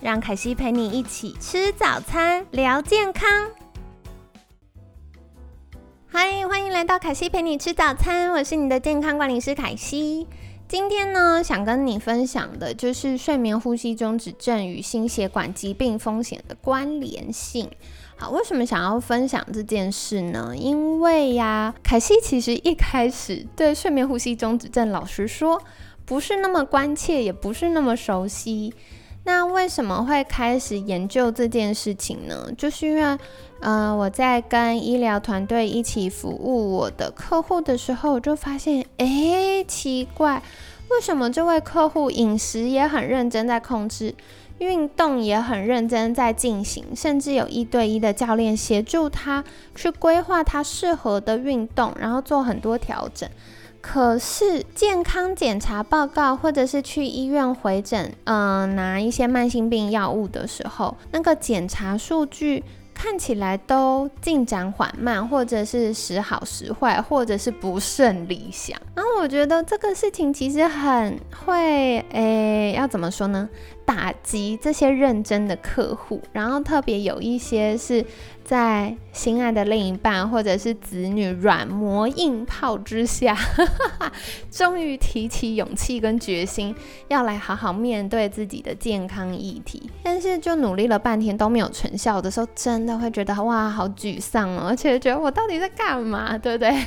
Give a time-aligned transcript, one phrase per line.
[0.00, 3.28] 让凯西陪你一起吃早餐，聊健康。
[6.06, 10.28] 嗨，欢迎来到凯西陪你吃早餐，我是你的健康管理师凯西。
[10.68, 17.68] 今天呢，想跟你分享的就是睡眠呼吸中止症与心血管疾病风险的关联性。
[18.16, 20.54] 好，为什么想要分享这件事呢？
[20.56, 25.60] 因为呀，凯西其实一开始对睡眠呼吸中止症，老实说，
[26.04, 28.72] 不是那么关切，也不是那么熟悉。
[29.28, 32.50] 那为什么会开始研究这件事情呢？
[32.56, 33.18] 就是因为，
[33.60, 40.42] 呃，我在跟医疗团队一起服务我的客户的时候，我就发现，哎，奇怪，
[40.88, 44.14] 为什么这位客户饮食也很认真在控制，
[44.60, 53.28] 运动也很认真在进行，甚至有一对一的教练协助他去规划他适合的运动，然后做很多调整。
[53.80, 62.62] 可是健康检查报告，或者是去医院回诊，嗯，拿一些慢性病药物的时候，那个检查数据
[62.92, 68.76] 看起来都进展缓慢，或者是时好时坏，或者是不甚理想。
[68.94, 73.48] 然后我觉得这个事情其实很会，诶，要怎么说呢？
[73.84, 78.04] 打击这些认真的客户，然后特别有一些是
[78.48, 83.36] 在心爱的另一半或者是子女软磨硬泡之下，
[84.50, 86.74] 终于提起勇气跟决心，
[87.08, 89.90] 要来好好面对自己的健康议题。
[90.02, 96.72] 但是就努力了半天都没有成效的时候，真的会觉得哇，好沮丧哦，而且觉得我到底在干嘛，对不对？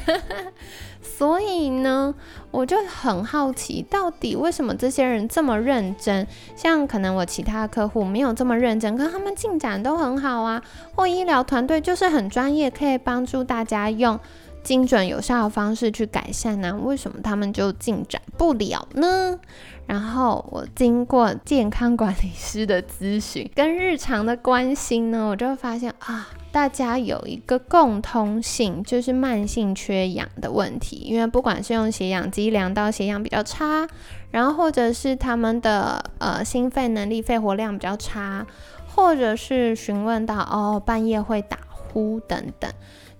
[1.03, 2.13] 所以呢，
[2.51, 6.25] 我就很好奇，到底为什么这些人这么认真？
[6.55, 10.61] 像可能我其他客户没有这么认真，可他们进展都很好啊，
[10.95, 14.17] 或医疗团队就是很专业，可以帮助大家用
[14.63, 16.73] 精准有效的方式去改善呢？
[16.81, 19.37] 为什么他们就进展不了呢？
[19.85, 26.29] 然后我经过健康管理师的咨询跟日常的关心呢，我就发现啊。
[26.53, 30.97] 大家有一个共通性，就是慢性缺氧的问题。
[30.97, 33.87] 因为不管是用血氧机量到血氧比较差，
[34.31, 38.45] 然后或者是他们的呃心肺能力、肺活量比较差，
[38.93, 42.71] 或者是询问到哦半夜会打呼等等。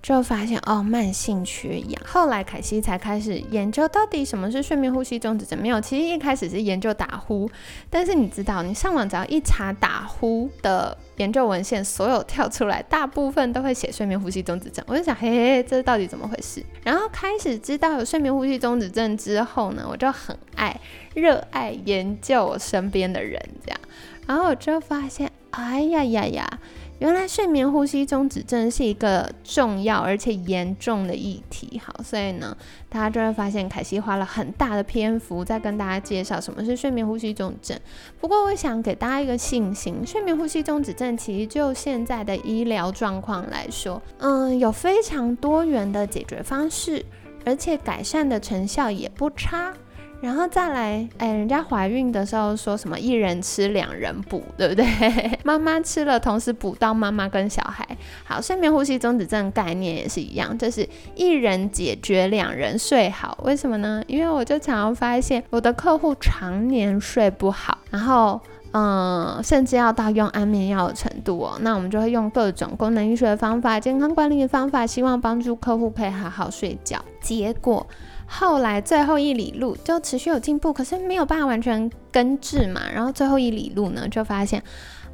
[0.02, 2.02] 就发现哦，慢性缺氧。
[2.04, 5.56] 后来凯西才开始研究到底什么是睡眠呼吸中止症。
[5.62, 7.48] 没有，其实一开始是研究打呼。
[7.88, 14.84] 但是你知道，你上网只要一查打呼的研究文献，所有跳出来，大部分都会写睡眠呼吸中止症。
[14.88, 16.66] 我就想，嘿嘿，这到底怎么回事？
[16.82, 20.80] 然后开始知道有睡眠呼吸中止症之后呢，我就很爱、
[21.14, 23.80] 热爱研究我身边的人，这样。
[24.26, 26.58] 然后我就发现，哎呀呀呀！
[26.98, 32.56] 原来睡眠呼吸中止症是一个重要而且严重的议题，好，所以呢，
[32.88, 37.80] 大家就会发现凯西花了很大的篇幅在跟大家介绍什么是睡眠呼吸中止症。
[38.20, 47.04] 不过，我想给大家一个信心，睡眠呼吸中止症其实就现在的医疗状况来说，嗯，有非常多元的解决方式，
[47.44, 49.74] 而且改善的成效也不差。
[50.22, 54.86] 然后再来，哎，人家怀孕的时候说什么一人吃两人补，对不对？
[55.42, 57.84] 妈妈吃了，同时补到妈妈跟小孩。
[58.22, 63.36] 好，睡眠呼吸中止症概念也是一样，就是一人解决两人睡好。
[63.42, 64.00] 为什么呢？
[64.06, 68.40] 因为我就常常发现我的客户常年睡不好，然后
[68.70, 71.58] 嗯，甚至要到用安眠药的程度哦。
[71.62, 77.04] 那我们就会用各种功能医学的方法、健康管理的方法，希望帮助客户可以好好睡觉。
[77.20, 77.84] 结果。
[78.34, 82.80] 后来最后一里路就持续有进步，可是没有办法完全根治嘛。
[82.92, 84.62] 然后最后一里路呢，就发现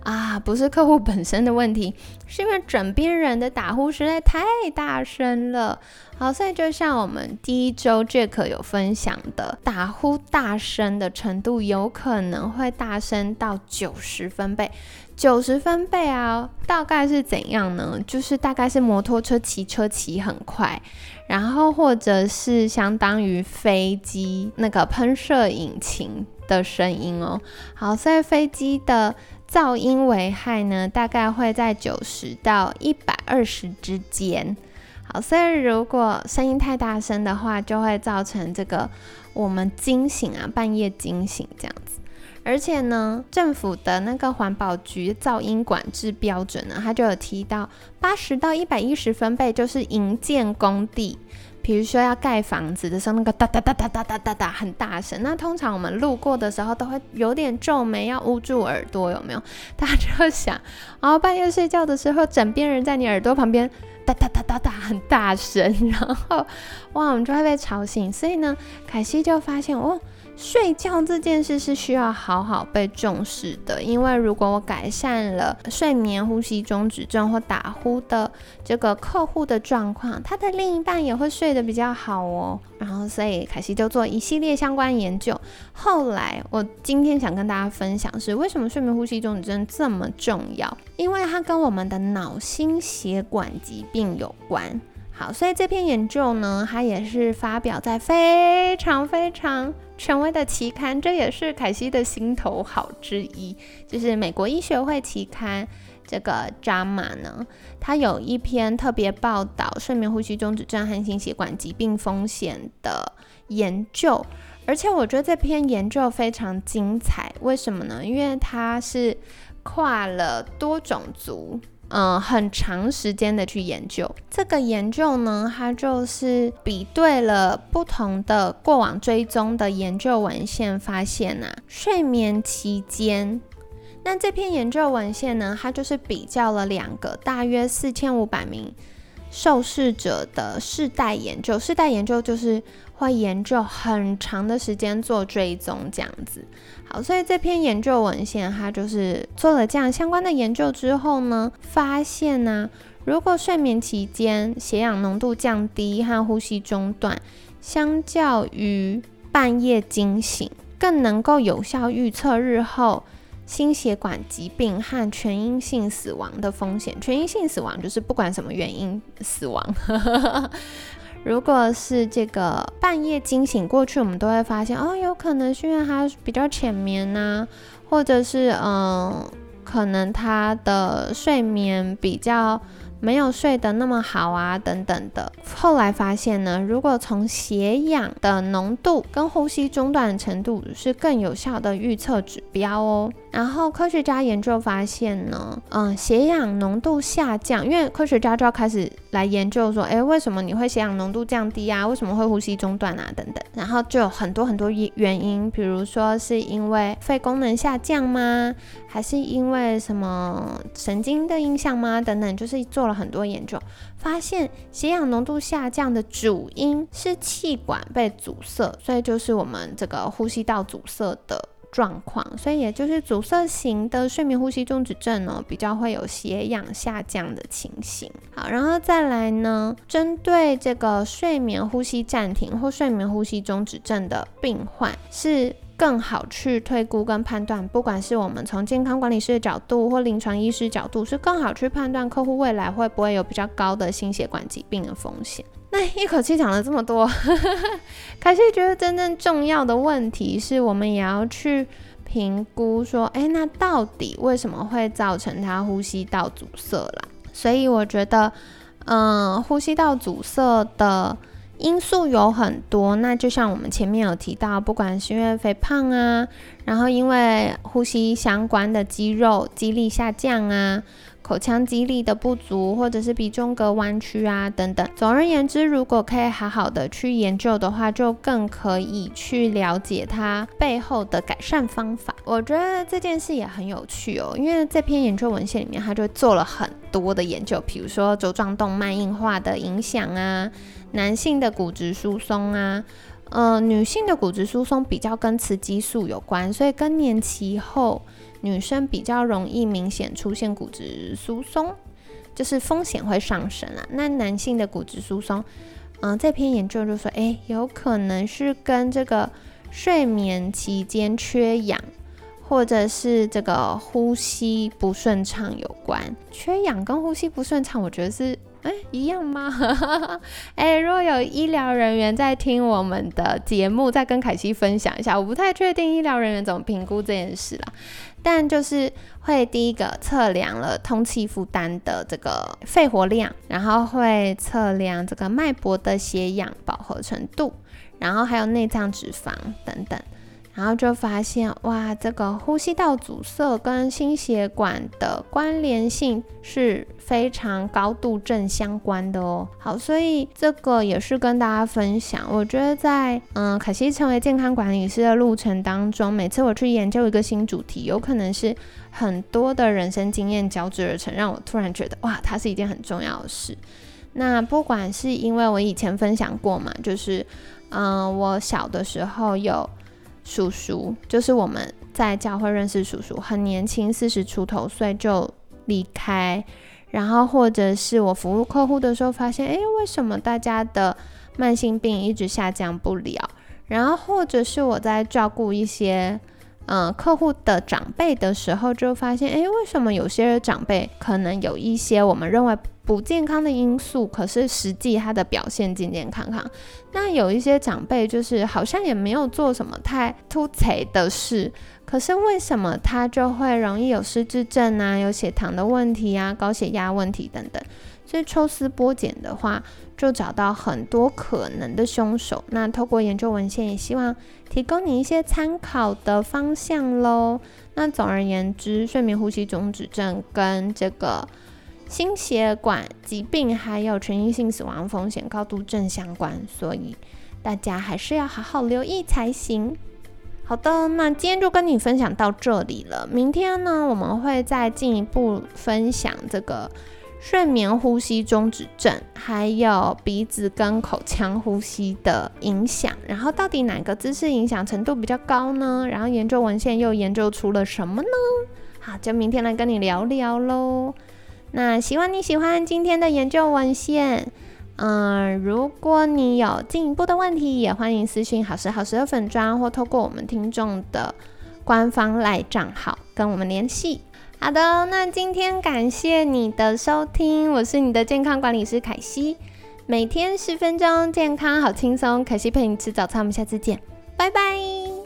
[0.05, 1.93] 啊，不是客户本身的问题，
[2.27, 4.39] 是因为枕边人的打呼实在太
[4.73, 5.81] 大声了。
[6.17, 14.71] 好，所以就像我们第一周 Jack 有分享的，打呼大声的程度有可能会大声到九十分贝。
[15.19, 17.99] 九十分贝啊，大概是怎样呢？
[18.07, 20.81] 就是大概是摩托车骑车骑很快。
[21.27, 27.41] 然后或者是相当于飞机那个喷射引擎的声音哦。
[27.75, 29.17] 好，所以飞机的
[29.51, 34.57] 噪音危害呢，大概会在九十到一百二十之间。
[35.13, 38.89] 好，所以如果声音太大声的话，就会造成这个
[39.33, 41.99] 我们惊醒啊，半夜惊醒这样子。
[42.49, 47.69] 而且呢，政府的那个环保局噪音管制标准呢，它就有提到
[48.01, 51.19] 八十到一百一十分贝就是营建工地。
[51.61, 59.43] 比如说要盖房子的时候，那个哒哒哒哒哒哒哒哒很大声，那通常我们路过的时候都会有点皱眉，要捂住耳朵，有没有？
[59.77, 60.59] 大家就想，
[61.01, 63.71] 然后半夜睡觉的时候，枕边人在你耳朵旁边
[64.07, 66.47] 哒哒哒哒哒很大声，然后
[66.95, 68.11] 哇，我们就会被吵醒。
[68.11, 68.57] 所以呢，
[68.87, 70.01] 凯西就发现哦。
[70.41, 78.31] 睡觉这件事是需要好好被重视的，因为如果我改善了睡眠呼吸中止症或打呼的
[78.65, 82.61] 这个客户的状况，他的另一半也会睡得比较好哦。
[82.79, 85.39] 然后，所以凯西就做一系列相关研究。
[85.73, 94.81] 后来，我今天想跟大家分享是为什么睡眠呼吸中止症这么重要，因为它跟我们的脑心血管疾病有关。
[95.19, 103.57] 好，所以这篇研究呢，它也是发表在非常非常权威的期刊，这也是凯西的心头好之一，
[103.89, 105.67] 就是美国医学会期刊
[106.07, 107.45] 这个 JAMA 呢，
[107.81, 113.13] 它有一篇特别报道睡眠呼吸中止症和心血管疾病风险的
[113.49, 114.25] 研究，
[114.67, 118.05] 而且我觉得这篇研究非常精彩，为什么呢？
[118.05, 119.17] 因为它是
[119.65, 121.61] 跨了多种族。
[121.91, 124.15] 嗯，很长时间的去研究。
[124.31, 133.41] 这个研究呢，它就是比对了不同的过往追踪的研究文献，发现啊，睡眠期间，
[134.05, 138.73] 那这篇研究文献呢，它就是比较了两个大约四千五百名
[139.31, 142.63] 受试者的世代研究，世代研究就是
[142.99, 146.45] 会研究很长的时间做追踪这样子。
[146.89, 152.69] 好，所以这篇研究文献，它就是做了这样相关的研究之后呢，发现呢，
[153.05, 157.21] 如果睡眠期间血氧浓度降低和呼吸中断，
[157.61, 159.01] 相较于
[159.31, 163.05] 半夜惊醒，更能够有效预测日后
[163.47, 166.95] 心血管疾病和全因性死亡的风险。
[167.01, 169.63] 全因性死亡就是不管什么原因死亡。
[171.29, 177.47] 如果是这个半夜惊醒过去，我们都会发现哦，有可能是因为他比较浅眠呐，
[177.91, 179.31] 或者是嗯，
[179.63, 182.59] 可能他的睡眠比较。
[183.01, 185.31] 没有睡得那么好啊，等等的。
[185.55, 193.11] 后来发现呢，如果从血氧的浓度跟呼吸中断的程度是更有效的预测指标哦。
[193.31, 201.87] 然后科学家研究发现呢，嗯，血氧浓度下降，因为科学家就要开始来研究说，诶，为什么你会血氧浓度降低啊？
[201.87, 203.05] 为什么会呼吸中断啊？
[203.15, 203.45] 等等。
[203.55, 208.55] 然后就有很多很多原因，比如说是因为肺功能下降吗？
[208.87, 212.01] 还是因为什么神经的影响吗？
[212.01, 213.57] 等等，就是做了很多研究，
[213.97, 228.11] 发现血氧浓度下降的主因是气管被阻塞，所以就是我们这个呼吸道阻塞的状况，所以也就是阻塞型的睡眠呼吸中止症呢，比较会有血氧下降的情形。
[228.35, 235.55] 好，然后再来呢，针对这个睡眠呼吸暂停或睡眠呼吸中止症的病患是。
[235.79, 245.45] 更好去推估跟判断，不管是我们从健康管理师的角度或临床医师角度，是更好去判断客户未来会不会有比较高的心血管疾病的风险。
[245.71, 247.09] 那一口气讲了这么多，
[248.19, 251.65] 凯西觉得真正重要的问题是我们也要去
[252.05, 257.03] 评估说，哎，那到底为什么会造成他呼吸道阻塞啦？
[257.33, 258.33] 所以我觉得，
[258.87, 261.17] 嗯，呼吸道阻塞的。
[261.59, 266.27] 因素有很多，那就像我们前面有提到，不管是因为肥胖啊，
[266.65, 270.83] 然后因为呼吸相关的肌肉肌力下降啊，
[271.21, 274.89] 口腔肌力的不足，或者是鼻中隔弯曲啊等等。
[274.95, 282.15] 总而言之，如果可以好好的去研究的话，就更可以去了解它背后的改善方法。
[282.25, 290.49] 我觉得这件事也很有趣哦，因为这篇研究文献里面，它就做了很多的研究，比如说轴状动脉硬化的影响啊。
[290.93, 292.83] 男性的骨质疏松啊，
[293.31, 298.01] 呃，女性的骨质疏松比较跟雌激素有关，所以更年期后
[298.41, 301.75] 女生比较容易明显出现骨质疏松，
[302.35, 303.87] 就是风险会上升啊。
[303.91, 305.45] 那男性的骨质疏松，
[306.01, 309.31] 嗯，这篇研究就说，诶，有可能是跟这个
[309.71, 311.79] 睡眠期间缺氧，
[312.49, 316.17] 或者是这个呼吸不顺畅有关。
[316.31, 318.39] 缺氧跟呼吸不顺畅，我觉得是。
[318.63, 319.53] 哎，一样吗？
[320.57, 325.19] 哎，如果有医疗人员在听我们的节目，再跟凯西分享一下。
[325.19, 327.73] 我不太确定医疗人员怎么评估这件事啦，
[328.23, 337.53] 但就是会第一个测量了通气负担的这个肺活量，然后会测量这个脉搏的血氧饱和程度，
[337.99, 339.33] 然后还有内脏脂肪
[339.65, 339.99] 等等。
[340.59, 349.47] 然后就发现哇，这个呼吸道阻塞跟心血管的关联性是非常高度正相关的哦。
[349.57, 352.27] 好，所以这个也是跟大家分享。
[352.29, 358.53] 我觉得在嗯，可惜成为健康管理师的路程当中，每次我去研究一个新主题，有可能是
[358.91, 363.57] 很多的人生经验交织而成，让我突然觉得哇，它是一件很重要的事。
[364.15, 367.25] 那不管是因为我以前分享过嘛，就是
[367.69, 369.71] 嗯，我小的时候有。
[370.29, 375.27] 叔叔就是我们在教会认识叔叔，很年轻，四十出头岁就
[375.65, 376.45] 离开。
[376.91, 380.95] 然后或者是我服务客户的时候，发现，诶，为什么大家的
[381.39, 383.31] 慢性病一直下降不了？
[383.69, 386.21] 然后或者是我在照顾一些
[386.67, 392.55] 嗯客户的长辈的时候，就发现，诶，为什么有些长辈可能有一些我们认为。
[392.89, 396.43] 不健康的因素，可是实际他的表现健健康康。
[396.93, 401.53] 那有一些长辈就是好像也没有做什么太突贼的事，
[401.85, 407.63] 可是为什么他就会容易有失智症啊，有血糖的问题啊，高血压问题等等？
[408.07, 409.63] 所以抽丝剥茧的话，
[409.95, 412.43] 就找到很多可能的凶手。
[412.49, 414.17] 那透过研究文献，也希望
[414.49, 417.39] 提供你一些参考的方向喽。
[417.75, 421.29] 那总而言之，睡眠呼吸中止症跟这个。
[421.89, 426.95] 心血管疾病还有全因性死亡风险高度正相关，所以
[427.43, 429.77] 大家还是要好好留意才行。
[430.45, 433.07] 好的，那今天就跟你分享到这里了。
[433.11, 436.71] 明天呢，我们会再进一步分享这个
[437.21, 442.93] 睡眠呼吸中止症，还有鼻子跟口腔呼吸的影响。
[443.07, 445.87] 然后到底哪个姿势影响程度比较高呢？
[445.91, 448.09] 然后研究文献又研究出了什么呢？
[448.81, 450.95] 好，就明天来跟你聊聊喽。
[451.53, 454.31] 那希望你喜欢今天的研究文献，
[454.77, 461.15] 嗯，如果你有进一步的问题，也欢迎私信好时好时的粉砖，或透过我们听众的
[461.65, 464.03] 官方赖账号跟我们联系。
[464.41, 469.37] 好的，那今天感谢你的收听，我是你的健康管理师凯西，
[469.87, 473.81] 每天十分钟，健康好轻松，凯西陪你吃早餐，我们下次见，
[474.17, 474.98] 拜拜。